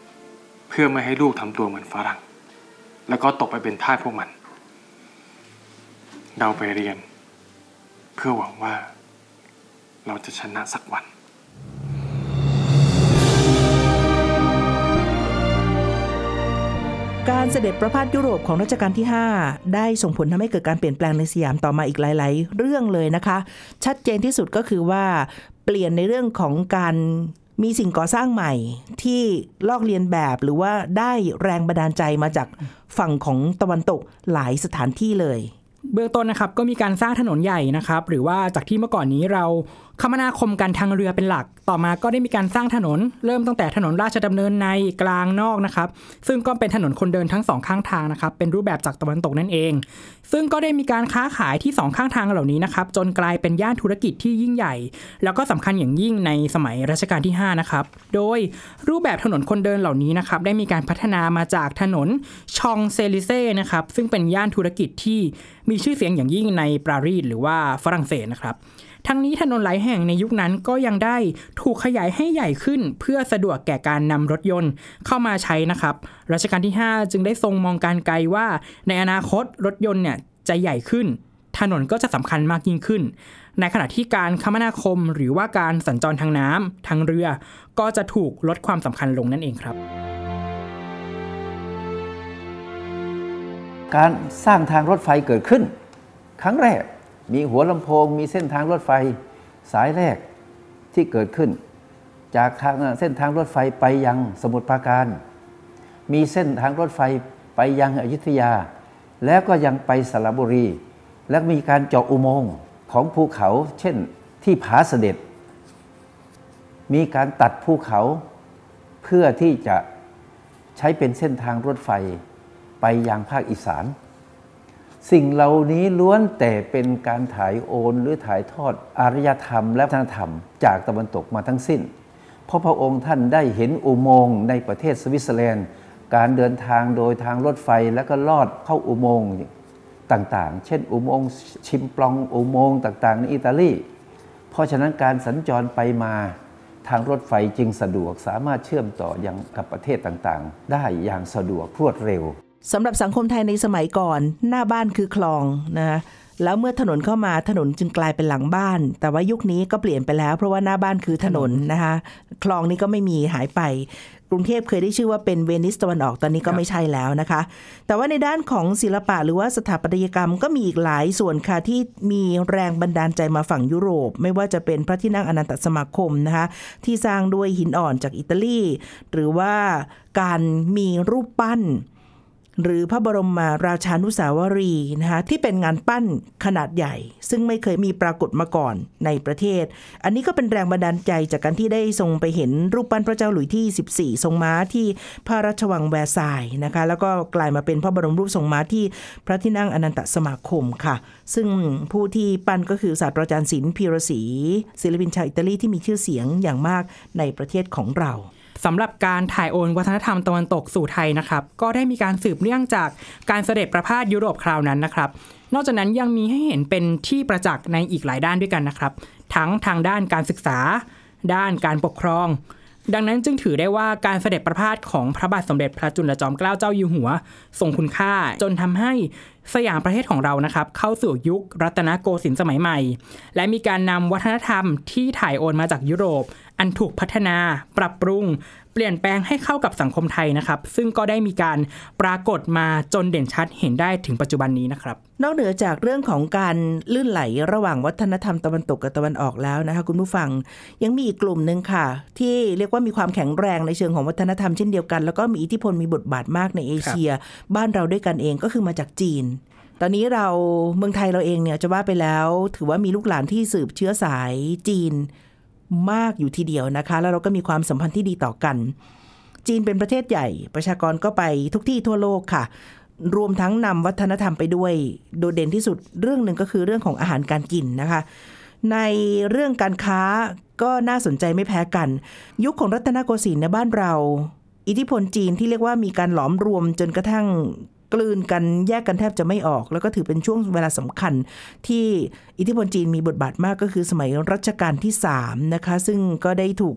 [0.68, 2.18] เพื่อไม่ให้ลูกทำตัวเหมือนฝรั่ง
[3.08, 4.28] แล้วก็ตกไปเป็นทาสพวกมัน
[6.40, 6.96] เราไปเรียน
[8.16, 8.74] เพื่อหวังว่า
[10.06, 11.04] เราจะชนะสักวัน
[17.30, 19.06] การเสด็จประพาสยุโรปของรัชกาลที่
[19.38, 23.38] 5 ได้ส่งผลทำให้เกิดการเปลี่ยนแปลงในสยามต่อมาอีกหลาย ๆ เรื่องเลยนะคะ
[23.84, 25.04] ชัดเจนที่สุดก็คือว่า
[25.64, 26.94] เปลี่ยนในเรื่องของการ
[27.62, 28.52] มีสิ่งก่อสร้างใหม่
[29.02, 29.22] ที่
[29.68, 31.12] ลอกเลียนแบบหรือว่าได้
[31.42, 32.48] แรงบันดาลใจมาจาก
[32.98, 34.00] ฝั่งของตะวันตก
[34.32, 35.38] หลายสถานที่เลย
[35.92, 39.44] เบื้องต้นนะครับก็มีการสร้างถนนใหญ่นะครับ หรือว่าจากที่เมื่อก่อนนี้เรา
[40.02, 44.68] คมนาคมกันทางเรือเป็นหลัก ต่อมาก็ได้มีการสร้างถนน เริ่มตั้งแต่ถนนราชดำเนินใน
[45.02, 45.88] กลางนอกนะครับ
[46.28, 49.72] ซึ่งก็เป็นถนนคนเดินทั้งสองข้างทางนะครับ เป็นรูปแบบจากตะวันตกนั่นเอง
[50.32, 54.74] ซึ่งก็ได้มีการค้าขายที่สองข้างทางเหล่านี้นะครับ จนกลายเป็นย่านธุรกิจที่ยิ่งใหญ่
[55.24, 58.38] แล้วก็สำคัญอย่างยิ่งในสมัยรัชกาลที่ 5 นะครับ โดย
[58.88, 62.08] รูปแบบถนนคนเดินเหล่านี้นะครับ ได้มีการพัฒนามาจากถนน
[62.58, 65.20] ชองเซลิเซ่นะครับ ซึ่งเป็นย่านธุรกิจที่
[65.70, 68.56] มีชื่อเสียงอย่างยิ่งในปารีสหรือว่าฝรั่งเศสนะครับ
[69.06, 71.16] ทั้งนี้ถนนหลายแห่งในยุคนั้นก็ยังได้
[71.60, 74.70] ถูกขยายให้ใหญ่ขึ้น เพื่อสะดวกแก่การนำรถยนต์
[75.06, 75.94] เข้ามาใช้นะครับ
[76.32, 78.46] รัชกาลที่ 5 จึงได้ทรงมองการไกลว่า
[78.88, 80.16] ในอนาคตรถยนต์เนี่ย
[80.48, 81.06] จะใหญ่ขึ้น
[81.58, 83.02] ถนนก็จะสำคัญมากยิ่งขึ้น
[83.60, 87.26] ในขณะที่การคมนาคมหรือว่าการสัญจรทางน้ำทางเรือ
[87.78, 89.76] ก็จะถูกลดความสำคัญลงนั่นเองครับ
[93.96, 94.10] การ
[94.44, 95.62] สร้างทางรถไฟเกิดขึ้น
[96.42, 96.82] ครั้งแรก
[97.32, 98.92] มีหัวลำโพง มีเส้นทางรถไฟ
[99.72, 100.16] สายแรก
[100.94, 101.50] ที่เกิดขึ้น
[102.36, 105.06] จากทางเส้นทางรถไฟไปยังสมุทรปราการ
[106.12, 107.00] มีเส้นทางรถไฟ
[107.56, 108.52] ไปยังอยุธยา
[109.26, 110.66] แล้วก็ยังไปสระบุรี
[111.30, 112.52] และมีการเจาะอุโมงค์
[112.92, 113.48] ของภูเขา
[113.80, 113.96] เช่น
[114.44, 115.16] ที่ผาเสด็จ
[116.94, 118.00] มีการตัดภูเขา
[119.02, 119.76] เพื่อที่จะ
[120.76, 121.90] ใช้เป็นเส้นทางรถไฟ
[122.80, 123.84] ไปยังภาคอีสาน
[125.10, 130.30] สิ่งเหล่านี้ล้วนแต่เป็นการถ่ายโอนหรือถ่ายทอดอารยธรรมและวัฒนธรรม
[130.64, 131.80] จากตะวันตกมาทั้งสิ้น
[132.46, 135.66] เพราะพระองค์ท่านได้เห็นอุโมงค์ในประเทศสวิตเซอร์แลนด์
[136.14, 139.30] การเดินทางโดยทางรถไฟแล้วก็ลอดเข้าอุโมงค์
[140.12, 141.28] ต่างๆ เช่น อุโมงค์
[141.66, 143.70] ชิมปลองอุโมงค์ต่างๆ ในอิตาลี
[144.50, 146.14] เพราะฉะนั้นการสัญจรไปมา
[146.88, 152.24] ทางรถไฟจึงสะดวกสามารถเชื่อมต่อยังกับประเทศต่างๆ ได้อย่างสะดวกรวดเร็ว
[152.72, 155.44] สำหรับสังคมไทยในสมัยก่อน หน้าบ้านคือคลอง
[155.78, 156.00] นะ
[156.42, 161.94] แล้วเมื่อถนนเข้ามาถนนจึงกลายเป็นหลังบ้าน แต่ว่ายุคนี้ก็เปลี่ยนไปแล้ว เพราะว่าหน้าบ้านคือถนนนะคะ
[162.44, 163.60] คลองนี้ก็ไม่มีหายไป
[164.30, 167.40] กรุงเทพเคยได้ชื่อว่าเป็นเวนิสตะวันออกตอนนี้ก็ไม่ใช่แล้วนะคะ
[167.86, 176.46] แต่ว่าในด้านของศิลปะหรือว่าสถาปัตยกรรมก็มีอีกหลายส่วนค่ะที่มีแรงบันดาลใจมาฝั่งยุโรป ไม่ว่าจะเป็นพระที่นั่งอนันตสมาคมนะคะ
[176.84, 178.60] ที่สร้างด้วยหินอ่อนจากอิตาลี
[179.12, 179.54] หรือว่า
[180.20, 180.40] การ
[180.76, 181.62] มีรูปปั้น
[182.62, 186.04] หรือพระบรมราชานุสาวรีนะคะที่เป็นงานปั้น
[186.44, 186.94] ขนาดใหญ่
[187.30, 189.64] ซึ่งไม่เคยมีปรากฏมาก่อนในประเทศ
[190.04, 194.86] อันนี้ก็เป็นแรงบันดาลใจจากการที่ได้ทรงไปเห็นรูปปั้นพระเจ้าหลุยที่ 14 ทรงม้าที่
[195.26, 198.84] พระราชวังแวร์ซายน์นะคะแล้วก็กลายมาเป็นพระบรมรูปทรงม้าที่
[199.26, 200.96] พระที่นั่งอนันตสมาคมค่ะ
[201.34, 201.48] ซึ่ง
[201.92, 204.20] ผู้ที่ปั้นก็คือศาสตราจารย์ศิลป์พีรศรี
[204.82, 206.82] ศิลปินชาวอิตาลีที่มีชื่อเสียงอย่างมาก
[207.18, 208.14] ในประเทศของเรา
[208.64, 212.88] สำหรับการถ่ายโอนวัฒนธรรมตะวันตกสู่ไทยนะครับ ก็ได้มีการสืบเนื่องจาก
[213.30, 215.10] การเสด็จประพาสยุโรปคราวนั้นนะครับ
[215.54, 218.92] นอกจากนั้นยังมีให้เห็นเป็นที่ประจักษ์ในอีกหลายด้านด้วยกันนะครับ
[219.34, 220.58] ทั้งทางด้านการศึกษา
[221.34, 222.26] ด้านการปกครอง
[222.94, 227.08] ดังนั้นจึงถือได้ว่าการเสด็จประพาสของพระบาทสมเด็จพระจุลจอมเกล้าเจ้าอยู่หัว
[227.60, 228.92] ทรงคุณค่า จนทำให้
[229.54, 232.78] สยามประเทศของเรานะครับ เข้าสู่ยุครัตนโกสินทร์สมัยใหม่
[233.36, 236.24] และมีการนำวัฒนธรรมที่ถ่ายโอนมาจากยุโรป
[236.58, 237.36] อันถูกพัฒนา
[237.78, 238.24] ปรับปรุง
[238.78, 241.58] เปลี่ยนแปลงให้เข้ากับสังคมไทยนะครับ ซึ่งก็ได้มีการ
[242.00, 246.56] ปรากฏมาจนเด่นชัดเห็นได้ถึงปัจจุบันนี้นะครับ นอกเหนือจากเรื่องของการ
[246.92, 247.20] ลื่นไหล
[247.52, 250.28] ระหว่างวัฒนธรรมตะวันตกกับตะวันออกแล้วนะคะคุณผู้ฟัง
[250.82, 251.86] ยังมีอีกกลุ่มหนึ่งค่ะ
[252.18, 257.10] ที่เรียกว่ามีความแข็งแรงในเชิงของวัฒนธรรมเช่นเดียวกัน แล้วก็มีอิทธิพลมีบทบาทมากในเอเชีย
[257.54, 259.24] บ้านเราด้วยกันเองก็คือมาจากจีน
[259.80, 260.26] ตอนนี้เรา
[260.76, 264.32] เมืองไทยเราเองเนี่ยจะว่าไปแล้ว ถือว่ามีลูกหลานที่สืบเชื้อสาย
[264.68, 264.92] จีน
[265.90, 268.56] มากอยู่ทีเดียวนะคะ แล้วเราก็มีความสัมพันธ์ที่ดีต่อกัน
[269.46, 271.22] จีนเป็นประเทศใหญ่ ประชากรก็ไป
[271.54, 272.44] ทุกที่ทั่วโลกค่ะ
[273.16, 274.72] รวมทั้งนำวัฒนธรรมไปด้วย
[275.18, 278.00] โดดเด่นที่สุดเรื่องหนึ่งก็คือเรื่องของอาหารการกินนะคะ
[278.72, 278.78] ใน
[279.30, 280.00] เรื่องการค้า
[280.62, 281.88] ก็น่าสนใจไม่แพ้กัน
[282.44, 283.92] ยุคของรัตนโกสินทร์ในบ้านเรา
[284.68, 287.26] อิทธิพลจีนที่เรียกว่ามีการหลอมรวมจนกระทั่ง
[287.92, 291.12] กลืนกันแยกกันแทบจะไม่ออก แล้วก็ถือเป็นช่วงเวลาสำคัญ
[291.66, 291.86] ที่
[292.38, 296.76] อิทธิพลจีนมีบทบาทมากก็คือสมัยรัชกาลที่3นะคะซึ่งก็ได้ถูก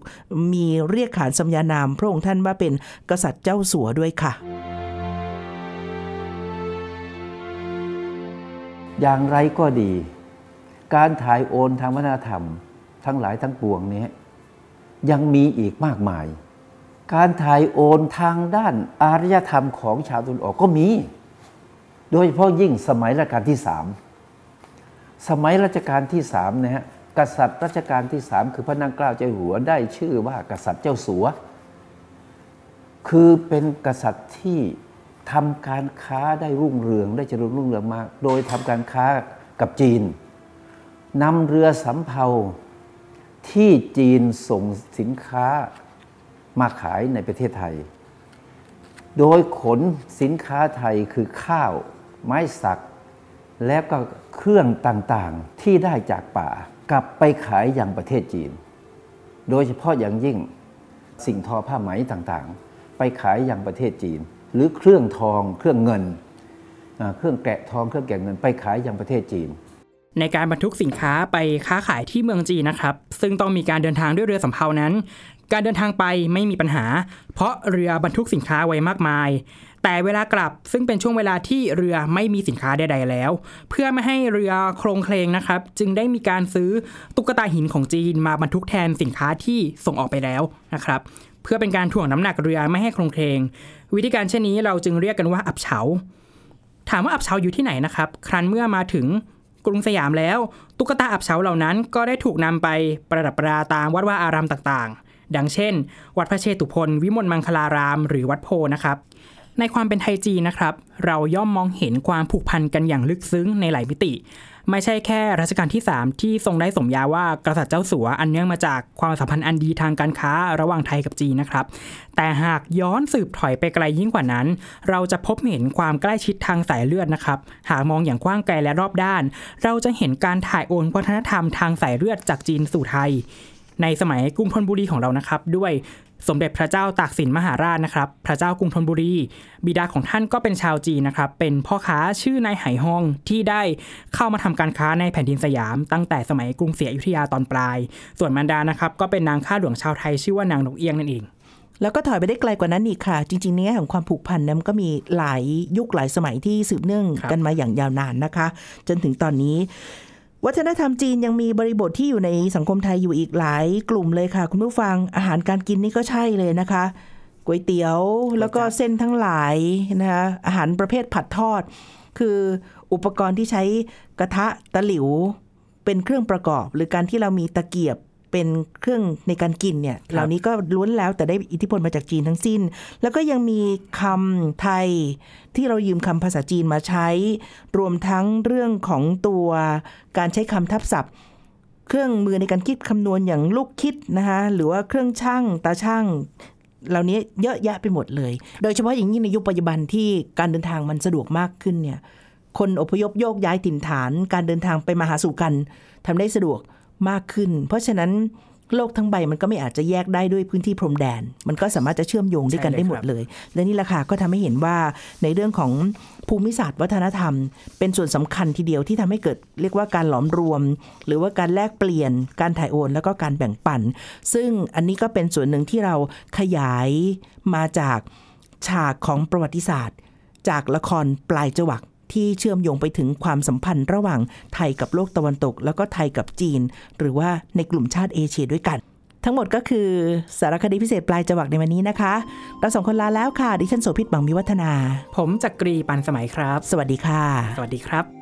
[0.54, 2.74] มีเรียกขานสัญญานาม พระองค์ท่านว่าเป็น
[3.10, 4.34] กษัตริย์เจ้าสัวด้วยค่ะ
[9.02, 9.92] อย่างไรก็ดี
[10.96, 12.44] การถ่ายโอนทางวัฒนธรรม
[13.06, 14.06] ทั้งหลายทั้งปวงนี้
[15.12, 16.26] ยังมีอีกมากมาย
[17.14, 20.88] การถ่ายโอนทางด้านอารยธรรมของชาวตะวันออกก็มี
[22.12, 23.86] โดยเฉพาะยิ่งสมัยรัชกาลที่สาม
[25.30, 26.84] สมัยรัชกาลที่สามนะฮะ
[27.18, 31.26] กษัตริย์รัชกาลที่สามคือพระนางเกล้าเจ้าหัวได้ชื่อว่ากษัตริย์เจ้าสัว
[33.10, 34.60] คือเป็นกษัตริย์ที่
[35.32, 39.06] ทำการค้าได้รุ่งเรืองได้เจริญรุ่งเรืองมาก โดยทำการค้า
[39.62, 40.02] กับจีน
[41.24, 42.26] นำเรือสำเภา
[43.52, 44.64] ที่จีนส่ง
[45.00, 45.48] สินค้า
[46.60, 47.76] มาขายในประเทศไทย
[49.20, 49.80] โดยขน
[50.22, 51.72] สินค้าไทยคือข้าว
[52.26, 52.82] ไม้สัก
[53.66, 53.98] และก็
[54.36, 56.50] เครื่องต่างๆที่ได้จากป่า
[56.92, 58.52] กลับไปขายอย่างประเทศจีน
[59.50, 60.38] โดยเฉพาะอย่างยิ่ง
[61.26, 64.20] สิ่งทอผ้าไหมต่างๆ ไปขายอย่างประเทศจีน
[64.54, 66.04] หรือเครื่องทองเครื่องเงิน
[67.18, 69.50] เครื่องแกะทองเครื่องแกะเงินไปขายอย่างประเทศจีน
[70.20, 74.94] ในการบรรทุกสินค้าไปค้าขายที่เมืองจีนนะครับ ซึ่งต้องมีการเดินทางด้วยเรือสำเภานั้น
[75.52, 76.86] การเดินทางไปไม่มีปัญหา
[77.34, 79.30] เพราะเรือบรรทุกสินค้าไว้มากมาย
[79.84, 83.32] แต่เวลากลับซึ่งเป็นช่วงเวลาที่เรือไม่มีสินค้าใดๆแล้ว
[83.70, 86.70] เพื่อไม่ให้เรือโครงเคลงนะครับ จึงได้มีการซื้อ
[87.16, 90.42] ตุ๊กตาหินของจีนมาบรรทุกแทนสินค้าที่ส่งออกไปแล้ว
[90.74, 91.02] นะครับ
[91.44, 93.40] เพื่อเป็นการถ่วงน้ำหนักเรือไม่ให้โครงเคลง
[93.96, 95.80] วิธีการเช่นนี้เราจึงเรียกกันว่าอับเฉา
[96.90, 99.06] ถามว่าอับเฉาอยู่ที่ไหนนะครับ ครั้นเมื่อมาถึง
[99.66, 100.40] กรุงสยามแล้ว
[100.78, 102.68] ตุ๊กตาอับเฉาเหล่านั้นก็ได้ถูกนำไป
[103.10, 105.74] ประดับประดาตามวัดว่าอารามต่างๆ ดังเช่น
[106.18, 108.98] วัดพระเชตุพนวิมลมังคลาราม หรือวัดโพนะครับ
[109.60, 110.74] ในความเป็นไทยจีนนะครับ
[111.06, 114.14] เราย่อมมองเห็นความผูกพันกันอย่างลึกซึ้งในหลายมิติ
[114.70, 121.66] ไม่ใช่แค่รัชกาลที่ 3 ที่ทรงได้สมญาว่ากษัตริย์เจ้าสัวอันเนื่องมาจากความสัมพันธ์อันดีทางการค้าระหว่างไทยกับจีนนะครับ
[122.16, 124.48] แต่หากย้อนสืบถอยไปไกลยิ่งกว่านั้น
[124.90, 127.40] เราจะพบเห็นความใกล้ชิดทางสายเลือดนะครับ
[127.70, 129.24] หากมองอย่างกว้างไกลและรอบด้าน
[129.64, 133.12] เราจะเห็นการถ่ายโอนวัฒนธรรมทางสายเลือดจากจีนสู่ไทย
[133.82, 135.72] ในสมัยกรุงธนบุรีของเรานะครับ ด้วย
[136.28, 139.14] สมเด็จพระเจ้าตากสินมหาราชนะครับ พระเจ้ากรุงธนบุรี
[139.66, 143.62] บิดาของท่านก็เป็นชาวจีนนะครับ เป็นพ่อค้าชื่อนายไหฮองที่ได้
[144.16, 147.78] เข้ามาทำการค้าในแผ่นดินสยาม ตั้งแต่สมัยกรุงศรีอยุธยาตอนปลาย
[148.20, 151.24] ส่วนมารดานะครับก็เป็นนางข้าหลวงชาวไทยชื่อว่านางนกเอี้ยงนั่นเอง
[151.82, 155.42] แล้วก็ถอยไปได้ไกลกว่านั้นอีกค่ะ จริงๆในแง่ของความผูกพันนี่ยมันก็มีหลาย
[155.78, 158.48] ยุคหลายสมัยที่สืบเนื่องกันมาอย่างยาวนานนะคะ
[158.88, 159.58] จนถึงตอนนี้
[160.46, 166.84] วัฒนธรรมจีนยังมีบริบทที่อยู่ในสังคมไทยอยู่อีกหลายกลุ่มเลยค่ะ คุณผู้ฟังอาหารการกินนี่ก็ใช่เลยนะคะ
[167.46, 168.00] ก๋วยเตี๋ยว
[168.40, 169.56] แล้วก็เส้นทั้งหลาย
[170.02, 171.62] นะคะอาหารประเภทผัดทอด
[172.20, 172.38] คือ
[172.94, 173.64] อุปกรณ์ที่ใช้
[174.20, 175.08] กระทะตะหลิว
[175.86, 177.98] เป็นเครื่องประกอบ หรือการที่เรามีตะเกียบ
[178.32, 178.48] เป็น
[178.82, 182.62] เครื่องในการกินเนี่ยเหล่านี้ก็ล้วนแล้วแต่ได้อิทธิพลมาจากจีนทั้งสิ้น
[183.02, 183.62] แล้วก็ยังมี
[184.02, 184.88] คำไทย
[185.56, 187.08] ที่เรายืมคำภาษาจีนมาใช้
[187.78, 189.48] รวมทั้งเรื่องของตัว
[190.18, 191.14] การใช้คำทับศัพท์
[191.88, 196.06] เครื่องมือในการคิดคำนวณอย่างลูกคิดนะคะหรือว่าเครื่องช่างตาช่าง
[196.90, 202.00] เหล่านี้เยอะแยะไปหมดเลย โดยเฉพาะอย่างยิ่งในยุคปัจจุบันที่การเดินทางมันสะดวกมากขึ้นเนี่ย
[202.60, 205.54] คนอพยพโยกย้ายถิ่นฐาน การเดินทางไปมาหาสู่กัน
[206.06, 206.60] ทำได้สะดวก
[207.10, 208.12] มากขึ้น เพราะฉะนั้น
[208.76, 214.78] โลกทั้งใบมันก็ไม่อาจจะแยกได้ด้วยพื้นที่พรมแดน มันก็สามารถจะเชื่อมโยงด้วยกันใช่เลยได้หมดเลย และนี่แหละค่ะก็ทำให้เห็นว่า
[215.24, 215.72] ในเรื่องของ
[216.30, 217.34] ภูมิศาสตร์วัฒนธรรม
[217.80, 220.62] เป็นส่วนสำคัญทีเดียวที่ทำให้เกิดเรียกว่าการหลอมรวม
[221.06, 223.82] หรือว่าการแลกเปลี่ยน การถ่ายโอน แล้วก็การแบ่งปัน
[224.34, 225.96] ซึ่งอันนี้ก็เป็นส่วนหนึ่งที่เรา
[226.38, 226.90] ขยาย
[227.56, 228.00] มาจาก
[228.68, 229.98] ฉากของประวัติศาสตร์
[230.50, 231.82] จากละครปลายจวัก
[232.14, 234.20] ที่เชื่อมโยงไปถึงความสัมพันธ์ระหว่าง
[234.56, 236.62] ไทยกับโลกตะวันตก แล้วก็ไทยกับจีน
[236.98, 238.80] หรือว่าในกลุ่มชาติเอเชียด้วยกัน
[239.26, 239.88] ทั้งหมดก็คือ
[240.40, 242.14] สารคดีพิเศษปลายจวักในวันนี้นะคะ
[242.60, 244.72] เราสองคนลาแล้วค่ะ ดิฉันโสภิตบังมิวัฒนา
[245.18, 247.24] ผมจักรีปันสมัยครับ สวัสดีค่ะ
[247.58, 248.19] สวัสดีครับ